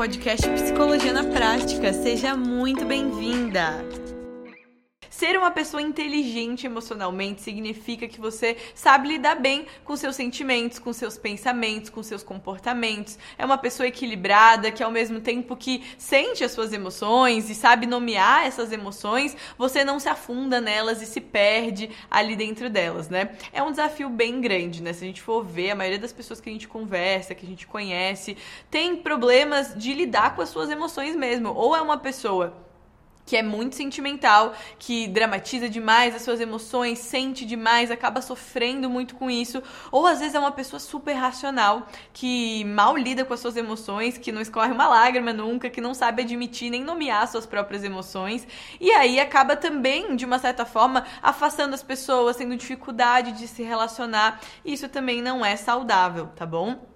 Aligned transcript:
podcast 0.00 0.48
Psicologia 0.48 1.12
na 1.12 1.24
Prática. 1.24 1.92
Seja 1.92 2.34
muito 2.34 2.86
bem-vinda! 2.86 3.84
Ser 5.20 5.36
uma 5.36 5.50
pessoa 5.50 5.82
inteligente 5.82 6.64
emocionalmente 6.64 7.42
significa 7.42 8.08
que 8.08 8.18
você 8.18 8.56
sabe 8.74 9.08
lidar 9.08 9.34
bem 9.34 9.66
com 9.84 9.94
seus 9.94 10.16
sentimentos, 10.16 10.78
com 10.78 10.94
seus 10.94 11.18
pensamentos, 11.18 11.90
com 11.90 12.02
seus 12.02 12.22
comportamentos. 12.22 13.18
É 13.36 13.44
uma 13.44 13.58
pessoa 13.58 13.86
equilibrada 13.86 14.72
que, 14.72 14.82
ao 14.82 14.90
mesmo 14.90 15.20
tempo 15.20 15.54
que 15.54 15.84
sente 15.98 16.42
as 16.42 16.52
suas 16.52 16.72
emoções 16.72 17.50
e 17.50 17.54
sabe 17.54 17.84
nomear 17.84 18.46
essas 18.46 18.72
emoções, 18.72 19.36
você 19.58 19.84
não 19.84 20.00
se 20.00 20.08
afunda 20.08 20.58
nelas 20.58 21.02
e 21.02 21.06
se 21.06 21.20
perde 21.20 21.90
ali 22.10 22.34
dentro 22.34 22.70
delas, 22.70 23.10
né? 23.10 23.36
É 23.52 23.62
um 23.62 23.70
desafio 23.70 24.08
bem 24.08 24.40
grande, 24.40 24.82
né? 24.82 24.94
Se 24.94 25.04
a 25.04 25.06
gente 25.06 25.20
for 25.20 25.44
ver, 25.44 25.72
a 25.72 25.74
maioria 25.74 25.98
das 25.98 26.14
pessoas 26.14 26.40
que 26.40 26.48
a 26.48 26.52
gente 26.52 26.66
conversa, 26.66 27.34
que 27.34 27.44
a 27.44 27.48
gente 27.48 27.66
conhece, 27.66 28.38
tem 28.70 28.96
problemas 28.96 29.74
de 29.76 29.92
lidar 29.92 30.34
com 30.34 30.40
as 30.40 30.48
suas 30.48 30.70
emoções 30.70 31.14
mesmo. 31.14 31.52
Ou 31.52 31.76
é 31.76 31.82
uma 31.82 31.98
pessoa 31.98 32.69
que 33.30 33.36
é 33.36 33.44
muito 33.44 33.76
sentimental, 33.76 34.54
que 34.76 35.06
dramatiza 35.06 35.68
demais 35.68 36.16
as 36.16 36.22
suas 36.22 36.40
emoções, 36.40 36.98
sente 36.98 37.46
demais, 37.46 37.88
acaba 37.88 38.20
sofrendo 38.20 38.90
muito 38.90 39.14
com 39.14 39.30
isso, 39.30 39.62
ou 39.92 40.04
às 40.04 40.18
vezes 40.18 40.34
é 40.34 40.38
uma 40.40 40.50
pessoa 40.50 40.80
super 40.80 41.12
racional, 41.12 41.86
que 42.12 42.64
mal 42.64 42.96
lida 42.96 43.24
com 43.24 43.32
as 43.32 43.38
suas 43.38 43.56
emoções, 43.56 44.18
que 44.18 44.32
não 44.32 44.40
escorre 44.40 44.72
uma 44.72 44.88
lágrima 44.88 45.32
nunca, 45.32 45.70
que 45.70 45.80
não 45.80 45.94
sabe 45.94 46.22
admitir 46.22 46.70
nem 46.70 46.82
nomear 46.82 47.28
suas 47.28 47.46
próprias 47.46 47.84
emoções, 47.84 48.44
e 48.80 48.90
aí 48.90 49.20
acaba 49.20 49.54
também, 49.54 50.16
de 50.16 50.24
uma 50.24 50.40
certa 50.40 50.64
forma, 50.64 51.04
afastando 51.22 51.72
as 51.72 51.84
pessoas, 51.84 52.34
tendo 52.34 52.56
dificuldade 52.56 53.30
de 53.38 53.46
se 53.46 53.62
relacionar, 53.62 54.40
isso 54.64 54.88
também 54.88 55.22
não 55.22 55.46
é 55.46 55.54
saudável, 55.54 56.26
tá 56.34 56.44
bom? 56.44 56.89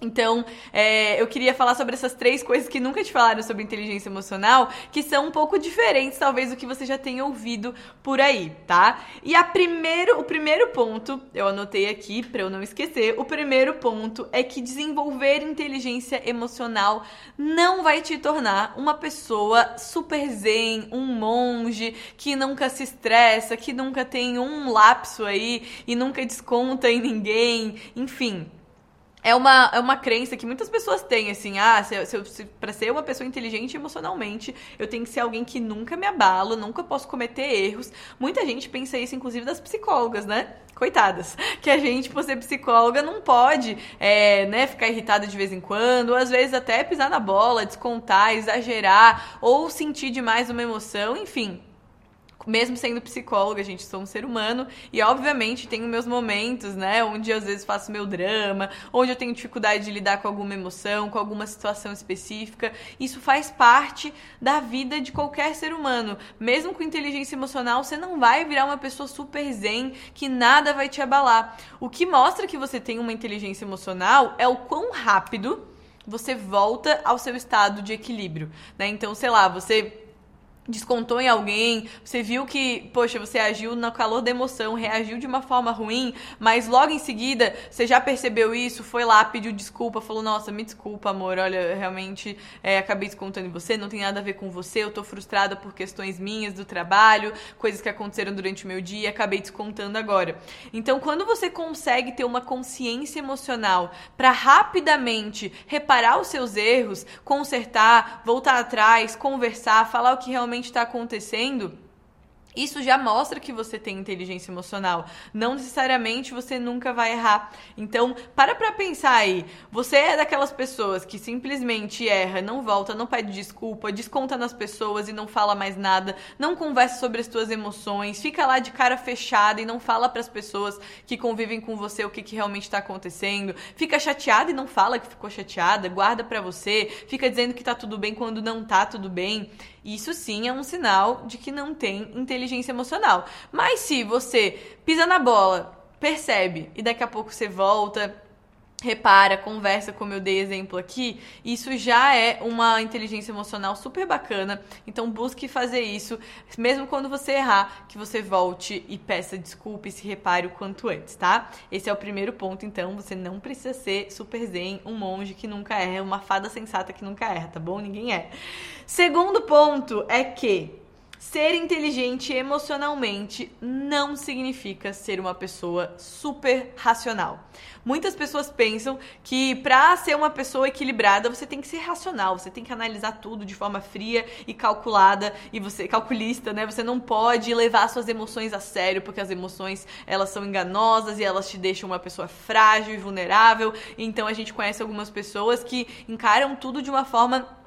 Então, 0.00 0.44
é, 0.72 1.20
eu 1.20 1.26
queria 1.26 1.52
falar 1.52 1.74
sobre 1.74 1.94
essas 1.94 2.14
três 2.14 2.40
coisas 2.42 2.68
que 2.68 2.78
nunca 2.78 3.02
te 3.02 3.10
falaram 3.10 3.42
sobre 3.42 3.64
inteligência 3.64 4.08
emocional, 4.08 4.68
que 4.92 5.02
são 5.02 5.26
um 5.26 5.30
pouco 5.32 5.58
diferentes, 5.58 6.16
talvez, 6.18 6.50
do 6.50 6.56
que 6.56 6.66
você 6.66 6.86
já 6.86 6.96
tenha 6.96 7.24
ouvido 7.24 7.74
por 8.00 8.20
aí, 8.20 8.52
tá? 8.64 9.00
E 9.24 9.34
a 9.34 9.42
primeiro, 9.42 10.20
o 10.20 10.24
primeiro 10.24 10.68
ponto, 10.68 11.20
eu 11.34 11.48
anotei 11.48 11.88
aqui 11.88 12.24
para 12.24 12.42
eu 12.42 12.50
não 12.50 12.62
esquecer, 12.62 13.18
o 13.18 13.24
primeiro 13.24 13.74
ponto 13.74 14.28
é 14.30 14.42
que 14.42 14.60
desenvolver 14.60 15.42
inteligência 15.42 16.22
emocional 16.28 17.04
não 17.36 17.82
vai 17.82 18.00
te 18.00 18.18
tornar 18.18 18.74
uma 18.76 18.94
pessoa 18.94 19.76
super 19.78 20.28
zen, 20.30 20.88
um 20.92 21.06
monge 21.06 21.94
que 22.16 22.36
nunca 22.36 22.68
se 22.68 22.84
estressa, 22.84 23.56
que 23.56 23.72
nunca 23.72 24.04
tem 24.04 24.38
um 24.38 24.70
lapso 24.70 25.24
aí 25.24 25.66
e 25.88 25.96
nunca 25.96 26.24
desconta 26.24 26.88
em 26.88 27.00
ninguém, 27.00 27.74
enfim 27.96 28.57
é 29.22 29.34
uma, 29.34 29.70
é 29.72 29.80
uma 29.80 29.96
crença 29.96 30.36
que 30.36 30.46
muitas 30.46 30.68
pessoas 30.68 31.02
têm, 31.02 31.30
assim, 31.30 31.58
ah, 31.58 31.82
se, 31.82 32.06
se, 32.06 32.24
se, 32.24 32.44
pra 32.44 32.72
ser 32.72 32.90
uma 32.90 33.02
pessoa 33.02 33.26
inteligente 33.26 33.76
emocionalmente, 33.76 34.54
eu 34.78 34.86
tenho 34.86 35.04
que 35.04 35.10
ser 35.10 35.20
alguém 35.20 35.44
que 35.44 35.60
nunca 35.60 35.96
me 35.96 36.06
abala, 36.06 36.56
nunca 36.56 36.82
posso 36.82 37.08
cometer 37.08 37.42
erros. 37.42 37.92
Muita 38.18 38.44
gente 38.46 38.68
pensa 38.68 38.96
isso, 38.96 39.14
inclusive, 39.14 39.44
das 39.44 39.60
psicólogas, 39.60 40.24
né? 40.24 40.54
Coitadas. 40.74 41.36
Que 41.60 41.70
a 41.70 41.78
gente, 41.78 42.08
por 42.08 42.22
ser 42.22 42.36
psicóloga, 42.36 43.02
não 43.02 43.20
pode, 43.20 43.76
é, 43.98 44.46
né, 44.46 44.66
ficar 44.66 44.88
irritada 44.88 45.26
de 45.26 45.36
vez 45.36 45.52
em 45.52 45.60
quando, 45.60 46.10
ou 46.10 46.16
às 46.16 46.30
vezes 46.30 46.54
até 46.54 46.84
pisar 46.84 47.10
na 47.10 47.18
bola, 47.18 47.66
descontar, 47.66 48.34
exagerar, 48.34 49.38
ou 49.40 49.68
sentir 49.68 50.10
demais 50.10 50.48
uma 50.48 50.62
emoção, 50.62 51.16
enfim 51.16 51.67
mesmo 52.46 52.76
sendo 52.76 53.00
psicóloga, 53.00 53.62
gente, 53.62 53.82
sou 53.82 54.00
um 54.00 54.06
ser 54.06 54.24
humano 54.24 54.66
e 54.92 55.02
obviamente 55.02 55.68
tenho 55.68 55.86
meus 55.86 56.06
momentos, 56.06 56.74
né, 56.74 57.02
onde 57.04 57.32
às 57.32 57.44
vezes 57.44 57.64
faço 57.64 57.90
meu 57.90 58.06
drama, 58.06 58.70
onde 58.92 59.10
eu 59.10 59.16
tenho 59.16 59.34
dificuldade 59.34 59.84
de 59.84 59.90
lidar 59.90 60.22
com 60.22 60.28
alguma 60.28 60.54
emoção, 60.54 61.10
com 61.10 61.18
alguma 61.18 61.46
situação 61.46 61.92
específica. 61.92 62.72
Isso 62.98 63.20
faz 63.20 63.50
parte 63.50 64.12
da 64.40 64.60
vida 64.60 65.00
de 65.00 65.12
qualquer 65.12 65.54
ser 65.54 65.72
humano. 65.72 66.16
Mesmo 66.38 66.72
com 66.72 66.82
inteligência 66.82 67.34
emocional, 67.34 67.82
você 67.82 67.96
não 67.96 68.18
vai 68.18 68.44
virar 68.44 68.64
uma 68.64 68.78
pessoa 68.78 69.08
super 69.08 69.52
zen 69.52 69.92
que 70.14 70.28
nada 70.28 70.72
vai 70.72 70.88
te 70.88 71.02
abalar. 71.02 71.56
O 71.80 71.90
que 71.90 72.06
mostra 72.06 72.46
que 72.46 72.56
você 72.56 72.80
tem 72.80 72.98
uma 72.98 73.12
inteligência 73.12 73.64
emocional 73.64 74.34
é 74.38 74.46
o 74.46 74.56
quão 74.56 74.92
rápido 74.92 75.66
você 76.06 76.34
volta 76.34 77.00
ao 77.04 77.18
seu 77.18 77.36
estado 77.36 77.82
de 77.82 77.92
equilíbrio, 77.92 78.50
né? 78.78 78.86
Então, 78.86 79.14
sei 79.14 79.28
lá, 79.28 79.46
você 79.46 80.07
descontou 80.68 81.20
em 81.20 81.28
alguém, 81.28 81.88
você 82.04 82.22
viu 82.22 82.44
que, 82.44 82.90
poxa, 82.92 83.18
você 83.18 83.38
agiu 83.38 83.74
no 83.74 83.90
calor 83.90 84.20
da 84.20 84.30
emoção, 84.30 84.74
reagiu 84.74 85.18
de 85.18 85.26
uma 85.26 85.40
forma 85.40 85.70
ruim, 85.70 86.12
mas 86.38 86.68
logo 86.68 86.92
em 86.92 86.98
seguida 86.98 87.56
você 87.70 87.86
já 87.86 87.98
percebeu 88.00 88.54
isso, 88.54 88.84
foi 88.84 89.04
lá, 89.04 89.24
pediu 89.24 89.50
desculpa, 89.50 90.00
falou, 90.00 90.22
nossa, 90.22 90.52
me 90.52 90.62
desculpa, 90.62 91.10
amor, 91.10 91.38
olha, 91.38 91.74
realmente 91.74 92.36
é, 92.62 92.78
acabei 92.78 93.08
descontando 93.08 93.46
em 93.46 93.50
você, 93.50 93.76
não 93.76 93.88
tem 93.88 94.00
nada 94.00 94.20
a 94.20 94.22
ver 94.22 94.34
com 94.34 94.50
você, 94.50 94.84
eu 94.84 94.90
tô 94.90 95.02
frustrada 95.02 95.56
por 95.56 95.72
questões 95.72 96.18
minhas 96.20 96.52
do 96.52 96.64
trabalho, 96.64 97.32
coisas 97.56 97.80
que 97.80 97.88
aconteceram 97.88 98.34
durante 98.34 98.64
o 98.64 98.68
meu 98.68 98.80
dia, 98.80 99.08
acabei 99.08 99.40
descontando 99.40 99.96
agora. 99.96 100.38
Então, 100.72 101.00
quando 101.00 101.24
você 101.24 101.48
consegue 101.48 102.12
ter 102.12 102.24
uma 102.24 102.42
consciência 102.42 103.20
emocional 103.20 103.90
para 104.16 104.30
rapidamente 104.30 105.52
reparar 105.66 106.20
os 106.20 106.26
seus 106.26 106.56
erros, 106.56 107.06
consertar, 107.24 108.22
voltar 108.24 108.58
atrás, 108.58 109.16
conversar, 109.16 109.90
falar 109.90 110.12
o 110.12 110.18
que 110.18 110.30
realmente 110.30 110.57
realmente 110.58 110.66
está 110.66 110.82
acontecendo 110.82 111.72
isso 112.62 112.82
já 112.82 112.98
mostra 112.98 113.40
que 113.40 113.52
você 113.52 113.78
tem 113.78 113.98
inteligência 113.98 114.50
emocional. 114.50 115.06
Não 115.32 115.54
necessariamente 115.54 116.34
você 116.34 116.58
nunca 116.58 116.92
vai 116.92 117.12
errar. 117.12 117.52
Então, 117.76 118.16
para 118.34 118.54
pra 118.54 118.72
pensar 118.72 119.12
aí. 119.14 119.44
Você 119.70 119.96
é 119.96 120.16
daquelas 120.16 120.52
pessoas 120.52 121.04
que 121.04 121.18
simplesmente 121.18 122.08
erra, 122.08 122.42
não 122.42 122.62
volta, 122.62 122.94
não 122.94 123.06
pede 123.06 123.32
desculpa, 123.32 123.92
desconta 123.92 124.36
nas 124.36 124.52
pessoas 124.52 125.08
e 125.08 125.12
não 125.12 125.28
fala 125.28 125.54
mais 125.54 125.76
nada, 125.76 126.16
não 126.38 126.56
conversa 126.56 126.98
sobre 126.98 127.20
as 127.20 127.26
suas 127.26 127.50
emoções, 127.50 128.20
fica 128.20 128.46
lá 128.46 128.58
de 128.58 128.70
cara 128.70 128.96
fechada 128.96 129.60
e 129.60 129.64
não 129.64 129.78
fala 129.78 130.08
para 130.08 130.20
as 130.20 130.28
pessoas 130.28 130.78
que 131.06 131.16
convivem 131.16 131.60
com 131.60 131.76
você 131.76 132.04
o 132.04 132.10
que, 132.10 132.22
que 132.22 132.34
realmente 132.34 132.64
está 132.64 132.78
acontecendo, 132.78 133.54
fica 133.76 133.98
chateada 133.98 134.50
e 134.50 134.54
não 134.54 134.66
fala 134.66 134.98
que 134.98 135.06
ficou 135.06 135.30
chateada, 135.30 135.88
guarda 135.88 136.24
para 136.24 136.40
você, 136.40 136.86
fica 137.08 137.28
dizendo 137.28 137.54
que 137.54 137.62
tá 137.62 137.74
tudo 137.74 137.98
bem 137.98 138.14
quando 138.14 138.42
não 138.42 138.64
tá 138.64 138.84
tudo 138.86 139.08
bem. 139.08 139.50
Isso 139.84 140.12
sim 140.12 140.48
é 140.48 140.52
um 140.52 140.62
sinal 140.62 141.24
de 141.26 141.38
que 141.38 141.50
não 141.50 141.74
tem 141.74 142.10
inteligência 142.14 142.47
emocional. 142.70 143.26
Mas 143.52 143.80
se 143.80 144.04
você 144.04 144.76
pisa 144.84 145.06
na 145.06 145.18
bola, 145.18 145.76
percebe 146.00 146.70
e 146.74 146.82
daqui 146.82 147.02
a 147.02 147.06
pouco 147.06 147.32
você 147.32 147.48
volta, 147.48 148.14
repara, 148.82 149.36
conversa, 149.36 149.92
como 149.92 150.12
eu 150.12 150.20
dei 150.20 150.38
exemplo 150.38 150.78
aqui, 150.78 151.20
isso 151.44 151.76
já 151.76 152.14
é 152.14 152.38
uma 152.42 152.80
inteligência 152.80 153.32
emocional 153.32 153.74
super 153.74 154.06
bacana. 154.06 154.62
Então 154.86 155.10
busque 155.10 155.48
fazer 155.48 155.80
isso, 155.80 156.18
mesmo 156.56 156.86
quando 156.86 157.08
você 157.08 157.32
errar, 157.32 157.86
que 157.88 157.98
você 157.98 158.22
volte 158.22 158.84
e 158.88 158.96
peça 158.96 159.36
desculpa 159.36 159.88
e 159.88 159.92
se 159.92 160.06
repare 160.06 160.46
o 160.46 160.50
quanto 160.50 160.88
antes, 160.88 161.16
tá? 161.16 161.50
Esse 161.72 161.90
é 161.90 161.92
o 161.92 161.96
primeiro 161.96 162.32
ponto, 162.32 162.64
então 162.64 162.94
você 162.94 163.14
não 163.16 163.40
precisa 163.40 163.74
ser 163.74 164.12
super 164.12 164.46
zen, 164.46 164.80
um 164.84 164.94
monge 164.94 165.34
que 165.34 165.48
nunca 165.48 165.74
erra, 165.74 166.02
uma 166.02 166.20
fada 166.20 166.48
sensata 166.48 166.92
que 166.92 167.04
nunca 167.04 167.26
erra, 167.26 167.48
tá 167.48 167.60
bom? 167.60 167.80
Ninguém 167.80 168.14
é. 168.14 168.30
Segundo 168.86 169.42
ponto 169.42 170.04
é 170.08 170.22
que 170.22 170.80
Ser 171.18 171.52
inteligente 171.56 172.32
emocionalmente 172.32 173.50
não 173.60 174.14
significa 174.14 174.92
ser 174.92 175.18
uma 175.18 175.34
pessoa 175.34 175.92
super 175.98 176.72
racional. 176.76 177.40
Muitas 177.84 178.14
pessoas 178.14 178.48
pensam 178.48 179.00
que 179.24 179.56
para 179.56 179.96
ser 179.96 180.14
uma 180.14 180.30
pessoa 180.30 180.68
equilibrada 180.68 181.28
você 181.28 181.44
tem 181.44 181.60
que 181.60 181.66
ser 181.66 181.78
racional, 181.78 182.38
você 182.38 182.52
tem 182.52 182.62
que 182.62 182.72
analisar 182.72 183.12
tudo 183.20 183.44
de 183.44 183.52
forma 183.52 183.80
fria 183.80 184.24
e 184.46 184.54
calculada 184.54 185.34
e 185.52 185.58
você 185.58 185.88
calculista, 185.88 186.52
né? 186.52 186.64
Você 186.64 186.84
não 186.84 187.00
pode 187.00 187.52
levar 187.52 187.88
suas 187.88 188.06
emoções 188.06 188.52
a 188.52 188.60
sério 188.60 189.02
porque 189.02 189.20
as 189.20 189.30
emoções 189.30 189.88
elas 190.06 190.30
são 190.30 190.44
enganosas 190.44 191.18
e 191.18 191.24
elas 191.24 191.50
te 191.50 191.58
deixam 191.58 191.90
uma 191.90 191.98
pessoa 191.98 192.28
frágil 192.28 192.94
e 192.94 192.96
vulnerável. 192.96 193.74
Então 193.98 194.28
a 194.28 194.32
gente 194.32 194.54
conhece 194.54 194.82
algumas 194.82 195.10
pessoas 195.10 195.64
que 195.64 195.88
encaram 196.08 196.54
tudo 196.54 196.80
de 196.80 196.90
uma 196.90 197.04
forma 197.04 197.57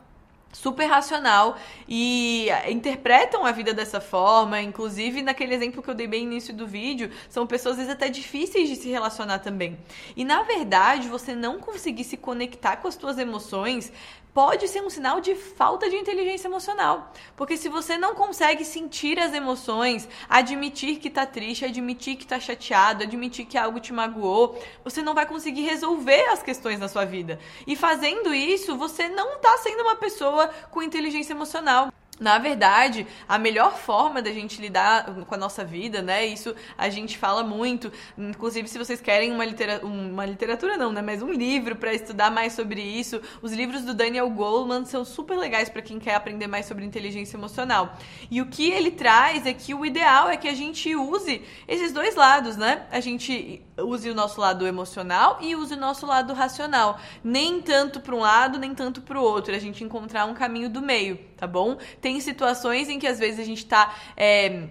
super 0.51 0.85
racional 0.85 1.57
e 1.87 2.49
interpretam 2.69 3.45
a 3.45 3.51
vida 3.51 3.73
dessa 3.73 4.01
forma, 4.01 4.61
inclusive 4.61 5.21
naquele 5.21 5.53
exemplo 5.53 5.81
que 5.81 5.89
eu 5.89 5.93
dei 5.93 6.07
bem 6.07 6.25
no 6.25 6.33
início 6.33 6.53
do 6.53 6.67
vídeo, 6.67 7.11
são 7.29 7.47
pessoas 7.47 7.73
às 7.73 7.77
vezes 7.77 7.93
até 7.93 8.09
difíceis 8.09 8.69
de 8.69 8.75
se 8.75 8.89
relacionar 8.89 9.39
também. 9.39 9.77
E 10.15 10.23
na 10.23 10.43
verdade, 10.43 11.07
você 11.07 11.33
não 11.33 11.59
conseguir 11.59 12.03
se 12.03 12.17
conectar 12.17 12.77
com 12.77 12.87
as 12.87 12.95
suas 12.95 13.17
emoções 13.17 13.91
pode 14.33 14.67
ser 14.67 14.81
um 14.81 14.89
sinal 14.89 15.19
de 15.19 15.35
falta 15.35 15.89
de 15.89 15.95
inteligência 15.95 16.47
emocional. 16.47 17.11
Porque 17.35 17.57
se 17.57 17.69
você 17.69 17.97
não 17.97 18.15
consegue 18.15 18.63
sentir 18.63 19.19
as 19.19 19.33
emoções, 19.33 20.07
admitir 20.29 20.97
que 20.97 21.09
tá 21.09 21.25
triste, 21.25 21.65
admitir 21.65 22.15
que 22.15 22.25
tá 22.25 22.39
chateado, 22.39 23.03
admitir 23.03 23.45
que 23.45 23.57
algo 23.57 23.79
te 23.79 23.93
magoou, 23.93 24.61
você 24.83 25.01
não 25.01 25.13
vai 25.13 25.25
conseguir 25.25 25.63
resolver 25.63 26.25
as 26.29 26.41
questões 26.41 26.79
na 26.79 26.87
sua 26.87 27.05
vida. 27.05 27.39
E 27.67 27.75
fazendo 27.75 28.33
isso, 28.33 28.77
você 28.77 29.09
não 29.09 29.39
tá 29.39 29.57
sendo 29.57 29.81
uma 29.81 29.95
pessoa 29.95 30.47
com 30.69 30.81
inteligência 30.81 31.33
emocional. 31.33 31.91
Na 32.21 32.37
verdade, 32.37 33.07
a 33.27 33.39
melhor 33.39 33.75
forma 33.75 34.21
da 34.21 34.31
gente 34.31 34.61
lidar 34.61 35.05
com 35.25 35.33
a 35.33 35.37
nossa 35.37 35.65
vida, 35.65 36.03
né? 36.03 36.23
Isso 36.23 36.55
a 36.77 36.87
gente 36.87 37.17
fala 37.17 37.43
muito. 37.43 37.91
Inclusive, 38.15 38.67
se 38.67 38.77
vocês 38.77 39.01
querem 39.01 39.31
uma, 39.31 39.43
litera 39.43 39.83
uma 39.83 40.23
literatura, 40.23 40.77
não, 40.77 40.91
né? 40.91 41.01
Mas 41.01 41.23
um 41.23 41.31
livro 41.31 41.75
para 41.75 41.91
estudar 41.95 42.29
mais 42.29 42.53
sobre 42.53 42.79
isso, 42.79 43.19
os 43.41 43.51
livros 43.51 43.81
do 43.81 43.95
Daniel 43.95 44.29
Goleman 44.29 44.85
são 44.85 45.03
super 45.03 45.35
legais 45.35 45.67
para 45.67 45.81
quem 45.81 45.97
quer 45.97 46.13
aprender 46.13 46.45
mais 46.45 46.67
sobre 46.67 46.85
inteligência 46.85 47.37
emocional. 47.37 47.97
E 48.29 48.39
o 48.39 48.45
que 48.45 48.69
ele 48.69 48.91
traz 48.91 49.47
é 49.47 49.53
que 49.53 49.73
o 49.73 49.83
ideal 49.83 50.29
é 50.29 50.37
que 50.37 50.47
a 50.47 50.53
gente 50.53 50.95
use 50.95 51.41
esses 51.67 51.91
dois 51.91 52.13
lados, 52.13 52.55
né? 52.55 52.85
A 52.91 52.99
gente 52.99 53.63
use 53.79 54.07
o 54.11 54.13
nosso 54.13 54.39
lado 54.39 54.67
emocional 54.67 55.39
e 55.41 55.55
use 55.55 55.73
o 55.73 55.77
nosso 55.77 56.05
lado 56.05 56.33
racional. 56.33 56.99
Nem 57.23 57.61
tanto 57.63 57.99
para 57.99 58.15
um 58.15 58.19
lado, 58.19 58.59
nem 58.59 58.75
tanto 58.75 59.01
para 59.01 59.19
o 59.19 59.23
outro. 59.23 59.55
A 59.55 59.59
gente 59.59 59.83
encontrar 59.83 60.25
um 60.25 60.35
caminho 60.35 60.69
do 60.69 60.83
meio, 60.83 61.17
tá 61.35 61.47
bom? 61.47 61.77
Tem 61.99 62.10
tem 62.11 62.19
situações 62.19 62.89
em 62.89 62.99
que 62.99 63.07
às 63.07 63.17
vezes 63.17 63.39
a 63.39 63.43
gente 63.43 63.65
tá. 63.65 63.95
É, 64.17 64.63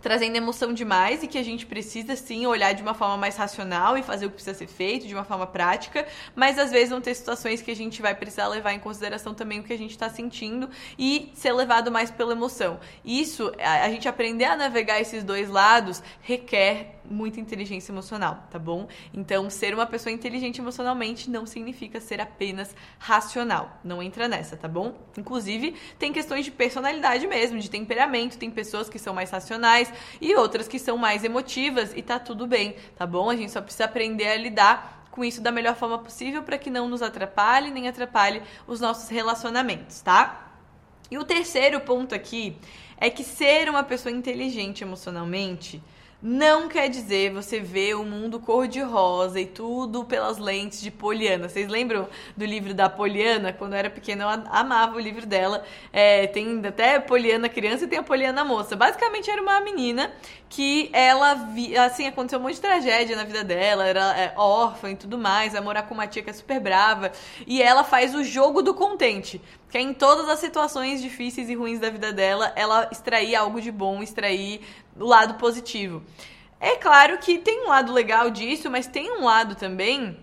trazendo 0.00 0.36
emoção 0.36 0.72
demais 0.72 1.22
e 1.22 1.26
que 1.26 1.38
a 1.38 1.42
gente 1.42 1.66
precisa 1.66 2.14
sim 2.16 2.46
olhar 2.46 2.72
de 2.72 2.82
uma 2.82 2.94
forma 2.94 3.16
mais 3.16 3.36
racional 3.36 3.96
e 3.98 4.02
fazer 4.02 4.26
o 4.26 4.28
que 4.28 4.36
precisa 4.36 4.56
ser 4.56 4.66
feito 4.66 5.06
de 5.06 5.14
uma 5.14 5.24
forma 5.24 5.46
prática, 5.46 6.06
mas 6.34 6.58
às 6.58 6.70
vezes 6.70 6.90
vão 6.90 7.00
ter 7.00 7.14
situações 7.14 7.62
que 7.62 7.70
a 7.70 7.76
gente 7.76 8.00
vai 8.00 8.14
precisar 8.14 8.48
levar 8.48 8.72
em 8.72 8.78
consideração 8.78 9.34
também 9.34 9.60
o 9.60 9.62
que 9.62 9.72
a 9.72 9.78
gente 9.78 9.90
está 9.90 10.08
sentindo 10.08 10.68
e 10.98 11.30
ser 11.34 11.52
levado 11.52 11.90
mais 11.90 12.10
pela 12.10 12.32
emoção. 12.32 12.78
Isso, 13.04 13.52
a 13.58 13.88
gente 13.88 14.08
aprender 14.08 14.44
a 14.44 14.56
navegar 14.56 15.00
esses 15.00 15.24
dois 15.24 15.48
lados 15.48 16.02
requer 16.20 16.98
muita 17.10 17.40
inteligência 17.40 17.90
emocional, 17.90 18.46
tá 18.50 18.58
bom? 18.58 18.86
Então, 19.12 19.48
ser 19.48 19.74
uma 19.74 19.86
pessoa 19.86 20.12
inteligente 20.12 20.60
emocionalmente 20.60 21.30
não 21.30 21.46
significa 21.46 22.00
ser 22.00 22.20
apenas 22.20 22.74
racional. 22.98 23.78
Não 23.82 24.02
entra 24.02 24.28
nessa, 24.28 24.56
tá 24.56 24.68
bom? 24.68 24.94
Inclusive, 25.16 25.74
tem 25.98 26.12
questões 26.12 26.44
de 26.44 26.50
personalidade 26.50 27.26
mesmo, 27.26 27.58
de 27.58 27.70
temperamento. 27.70 28.38
Tem 28.38 28.50
pessoas 28.50 28.88
que 28.88 28.98
são 28.98 29.14
mais 29.14 29.30
racionais 29.30 29.87
e 30.20 30.34
outras 30.34 30.68
que 30.68 30.78
são 30.78 30.96
mais 30.96 31.24
emotivas 31.24 31.92
e 31.96 32.02
tá 32.02 32.18
tudo 32.18 32.46
bem, 32.46 32.76
tá 32.96 33.06
bom? 33.06 33.30
A 33.30 33.36
gente 33.36 33.52
só 33.52 33.60
precisa 33.60 33.84
aprender 33.84 34.28
a 34.28 34.36
lidar 34.36 35.06
com 35.10 35.24
isso 35.24 35.40
da 35.40 35.50
melhor 35.50 35.74
forma 35.74 35.98
possível 35.98 36.42
para 36.42 36.58
que 36.58 36.70
não 36.70 36.88
nos 36.88 37.02
atrapalhe 37.02 37.70
nem 37.70 37.88
atrapalhe 37.88 38.42
os 38.66 38.80
nossos 38.80 39.08
relacionamentos, 39.08 40.00
tá? 40.00 40.52
E 41.10 41.18
o 41.18 41.24
terceiro 41.24 41.80
ponto 41.80 42.14
aqui 42.14 42.56
é 42.98 43.08
que 43.08 43.24
ser 43.24 43.68
uma 43.68 43.82
pessoa 43.82 44.14
inteligente 44.14 44.84
emocionalmente 44.84 45.82
não 46.20 46.68
quer 46.68 46.88
dizer 46.88 47.32
você 47.32 47.60
ver 47.60 47.94
o 47.94 48.04
mundo 48.04 48.40
cor-de-rosa 48.40 49.40
e 49.40 49.46
tudo 49.46 50.04
pelas 50.04 50.36
lentes 50.36 50.80
de 50.80 50.90
Poliana. 50.90 51.48
Vocês 51.48 51.68
lembram 51.68 52.08
do 52.36 52.44
livro 52.44 52.74
da 52.74 52.88
Poliana? 52.88 53.52
Quando 53.52 53.74
eu 53.74 53.78
era 53.78 53.88
pequena, 53.88 54.24
eu 54.24 54.28
amava 54.50 54.96
o 54.96 55.00
livro 55.00 55.24
dela. 55.24 55.64
É, 55.92 56.26
tem 56.26 56.60
até 56.66 56.98
Poliana 56.98 57.48
criança 57.48 57.84
e 57.84 57.86
tem 57.86 58.00
a 58.00 58.02
Poliana 58.02 58.44
moça. 58.44 58.74
Basicamente, 58.74 59.30
era 59.30 59.40
uma 59.40 59.60
menina 59.60 60.12
que 60.48 60.90
ela, 60.92 61.34
vi, 61.34 61.76
assim, 61.76 62.08
aconteceu 62.08 62.40
um 62.40 62.42
monte 62.42 62.54
de 62.54 62.62
tragédia 62.62 63.14
na 63.14 63.22
vida 63.22 63.44
dela, 63.44 63.86
era 63.86 64.18
é, 64.18 64.32
órfã 64.36 64.90
e 64.90 64.96
tudo 64.96 65.18
mais, 65.18 65.52
vai 65.52 65.60
morar 65.60 65.82
com 65.82 65.94
uma 65.94 66.06
tia 66.06 66.22
que 66.22 66.30
é 66.30 66.32
super 66.32 66.58
brava. 66.58 67.12
E 67.46 67.62
ela 67.62 67.84
faz 67.84 68.12
o 68.14 68.24
jogo 68.24 68.60
do 68.60 68.74
contente. 68.74 69.40
Que 69.70 69.78
é 69.78 69.80
em 69.80 69.92
todas 69.92 70.28
as 70.28 70.38
situações 70.38 71.02
difíceis 71.02 71.48
e 71.48 71.54
ruins 71.54 71.78
da 71.78 71.90
vida 71.90 72.12
dela, 72.12 72.52
ela 72.56 72.88
extrair 72.90 73.34
algo 73.34 73.60
de 73.60 73.70
bom, 73.70 74.02
extrair 74.02 74.60
o 74.98 75.04
lado 75.04 75.34
positivo. 75.34 76.02
É 76.60 76.76
claro 76.76 77.18
que 77.18 77.38
tem 77.38 77.64
um 77.64 77.68
lado 77.68 77.92
legal 77.92 78.30
disso, 78.30 78.70
mas 78.70 78.86
tem 78.86 79.10
um 79.10 79.24
lado 79.24 79.54
também 79.54 80.18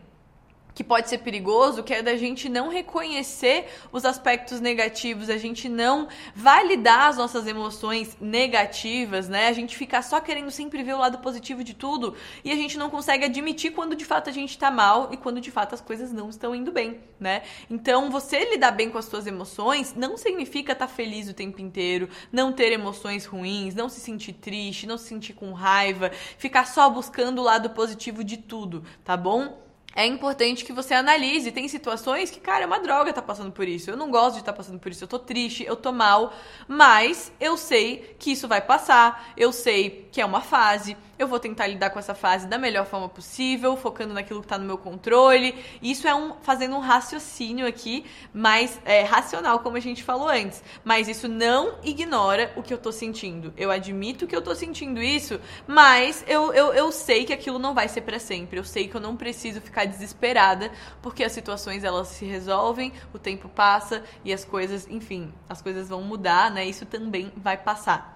que 0.76 0.84
pode 0.84 1.10
ser 1.10 1.20
perigoso, 1.20 1.82
que 1.82 1.94
é 1.94 2.04
da 2.04 2.18
gente 2.18 2.50
não 2.50 2.68
reconhecer 2.68 3.68
os 3.94 4.04
aspectos 4.04 4.60
negativos, 4.60 5.30
a 5.30 5.38
gente 5.38 5.70
não 5.70 6.10
validar 6.36 7.08
as 7.08 7.18
nossas 7.18 7.48
emoções 7.48 8.18
negativas, 8.20 9.30
né? 9.30 9.48
A 9.48 9.54
gente 9.54 9.78
ficar 9.78 10.02
só 10.02 10.20
querendo 10.20 10.52
sempre 10.52 10.84
ver 10.84 10.94
o 10.94 11.00
lado 11.00 11.20
positivo 11.20 11.64
de 11.64 11.74
tudo 11.74 12.14
e 12.44 12.52
a 12.52 12.56
gente 12.56 12.78
não 12.78 12.90
consegue 12.90 13.24
admitir 13.24 13.72
quando 13.72 13.96
de 13.96 14.04
fato 14.04 14.30
a 14.30 14.34
gente 14.34 14.58
tá 14.58 14.70
mal 14.70 15.14
e 15.14 15.18
quando 15.18 15.40
de 15.40 15.50
fato 15.50 15.74
as 15.74 15.80
coisas 15.80 16.12
não 16.12 16.30
estão 16.30 16.54
indo 16.54 16.74
bem, 16.74 17.00
né? 17.18 17.44
Então, 17.70 18.12
você 18.12 18.44
lidar 18.52 18.72
bem 18.72 18.90
com 18.90 18.98
as 18.98 19.06
suas 19.06 19.26
emoções 19.26 19.96
não 19.96 20.18
significa 20.18 20.74
estar 20.74 20.88
tá 20.88 20.94
feliz 20.94 21.30
o 21.30 21.34
tempo 21.34 21.62
inteiro, 21.62 22.10
não 22.34 22.52
ter 22.52 22.74
emoções 22.74 23.26
ruins, 23.26 23.74
não 23.74 23.88
se 23.88 24.02
sentir 24.02 24.34
triste, 24.34 24.86
não 24.86 24.98
se 24.98 25.06
sentir 25.06 25.34
com 25.34 25.54
raiva, 25.54 26.12
ficar 26.38 26.68
só 26.68 26.90
buscando 26.90 27.40
o 27.40 27.44
lado 27.46 27.70
positivo 27.70 28.26
de 28.26 28.36
tudo, 28.36 28.84
tá 29.06 29.16
bom? 29.16 29.65
É 29.96 30.06
importante 30.06 30.66
que 30.66 30.74
você 30.74 30.94
analise. 30.94 31.54
Tem 31.54 31.68
situações 31.70 32.30
que, 32.30 32.40
cara, 32.40 32.64
é 32.64 32.68
uma 32.68 32.80
droga 32.80 33.14
tá 33.14 33.22
passando 33.22 33.52
por 33.52 33.66
isso. 33.66 33.90
Eu 33.90 33.96
não 33.96 34.12
gosto 34.12 34.34
de 34.34 34.40
estar 34.42 34.52
tá 34.52 34.58
passando 34.58 34.78
por 34.78 34.92
isso. 34.92 35.06
Eu 35.06 35.08
tô 35.08 35.18
triste, 35.18 35.64
eu 35.64 35.78
tô 35.78 35.94
mal, 35.94 36.34
mas 36.68 37.32
eu 37.40 37.56
sei 37.56 38.16
que 38.20 38.34
isso 38.34 38.46
vai 38.46 38.60
passar. 38.60 39.34
Eu 39.38 39.54
sei 39.54 40.10
que 40.12 40.20
é 40.20 40.26
uma 40.26 40.42
fase 40.42 40.98
eu 41.18 41.28
vou 41.28 41.40
tentar 41.40 41.68
lidar 41.68 41.90
com 41.90 42.00
essa 42.00 42.14
fase 42.14 42.48
da 42.48 42.58
melhor 42.58 42.86
forma 42.86 43.08
possível, 43.08 43.76
focando 43.78 44.14
naquilo 44.14 44.42
que 44.42 44.46
está 44.46 44.58
no 44.58 44.66
meu 44.66 44.78
controle. 44.78 45.56
Isso 45.82 46.08
é 46.08 46.16
um 46.16 46.36
fazendo 46.42 46.76
um 46.76 46.80
raciocínio 46.80 47.66
aqui 47.66 48.06
mais 48.34 48.80
é, 48.84 49.02
racional, 49.04 49.60
como 49.60 49.78
a 49.78 49.80
gente 49.80 50.04
falou 50.04 50.28
antes. 50.28 50.64
Mas 50.84 51.08
isso 51.08 51.28
não 51.28 51.76
ignora 51.84 52.52
o 52.56 52.64
que 52.64 52.74
eu 52.74 52.78
estou 52.78 52.92
sentindo. 52.92 53.54
Eu 53.56 53.72
admito 53.72 54.28
que 54.28 54.36
eu 54.36 54.40
estou 54.40 54.56
sentindo 54.56 55.02
isso, 55.02 55.40
mas 55.66 56.24
eu, 56.28 56.54
eu, 56.54 56.74
eu 56.74 56.92
sei 56.92 57.26
que 57.26 57.34
aquilo 57.34 57.60
não 57.60 57.74
vai 57.74 57.88
ser 57.88 58.02
para 58.02 58.20
sempre. 58.20 58.60
Eu 58.60 58.64
sei 58.64 58.88
que 58.88 58.96
eu 58.96 59.02
não 59.02 59.16
preciso 59.16 59.62
ficar 59.62 59.86
desesperada, 59.86 60.72
porque 61.02 61.24
as 61.24 61.32
situações 61.32 61.84
elas 61.84 62.10
se 62.10 62.26
resolvem, 62.26 62.92
o 63.14 63.20
tempo 63.20 63.48
passa 63.48 64.04
e 64.24 64.34
as 64.34 64.44
coisas, 64.44 64.88
enfim, 64.90 65.34
as 65.48 65.62
coisas 65.62 65.90
vão 65.90 66.02
mudar, 66.02 66.52
né? 66.52 66.66
Isso 66.66 66.86
também 66.86 67.32
vai 67.36 67.58
passar. 67.58 68.15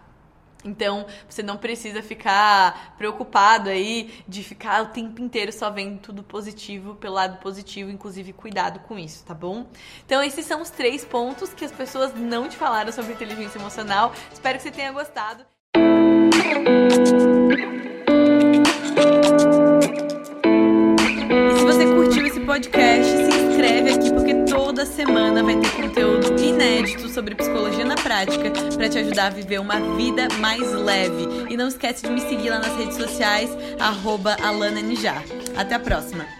Então, 0.64 1.06
você 1.28 1.42
não 1.42 1.58
precisa 1.58 2.04
ficar 2.04 2.96
preocupado 2.98 3.70
aí 3.70 4.14
de 4.28 4.44
ficar 4.44 4.84
o 4.84 4.88
tempo 4.88 5.22
inteiro 5.22 5.54
só 5.54 5.70
vendo 5.70 6.00
tudo 6.00 6.22
positivo 6.22 6.96
pelo 6.96 7.16
lado 7.16 7.38
positivo, 7.38 7.90
inclusive 7.90 8.34
cuidado 8.34 8.80
com 8.82 9.00
isso, 9.00 9.24
tá 9.24 9.34
bom? 9.34 9.66
Então, 10.06 10.22
esses 10.22 10.46
são 10.46 10.62
os 10.62 10.70
três 10.70 11.06
pontos 11.06 11.54
que 11.54 11.64
as 11.64 11.72
pessoas 11.72 12.14
não 12.14 12.50
te 12.50 12.58
falaram 12.58 12.92
sobre 12.92 13.14
inteligência 13.14 13.58
emocional. 13.58 14.12
Espero 14.34 14.58
que 14.58 14.64
você 14.64 14.72
tenha 14.72 14.92
gostado. 14.92 15.46
E 21.50 21.58
se 21.58 21.64
você 21.64 21.86
curtiu 21.86 22.28
esse 22.28 22.40
podcast, 22.42 23.29
inscreve 23.60 23.92
aqui 23.92 24.14
porque 24.14 24.34
toda 24.46 24.86
semana 24.86 25.44
vai 25.44 25.60
ter 25.60 25.70
conteúdo 25.72 26.42
inédito 26.42 27.10
sobre 27.10 27.36
psicologia 27.36 27.84
na 27.84 27.96
prática 27.96 28.52
para 28.74 28.88
te 28.88 29.00
ajudar 29.00 29.26
a 29.26 29.30
viver 29.30 29.60
uma 29.60 29.80
vida 29.98 30.30
mais 30.40 30.72
leve. 30.72 31.28
E 31.50 31.58
não 31.58 31.68
esquece 31.68 32.08
de 32.08 32.10
me 32.10 32.22
seguir 32.22 32.52
lá 32.52 32.60
nas 32.60 32.74
redes 32.78 32.96
sociais, 32.96 33.50
arroba 33.78 34.38
Até 35.58 35.76
a 35.76 35.80
próxima! 35.80 36.39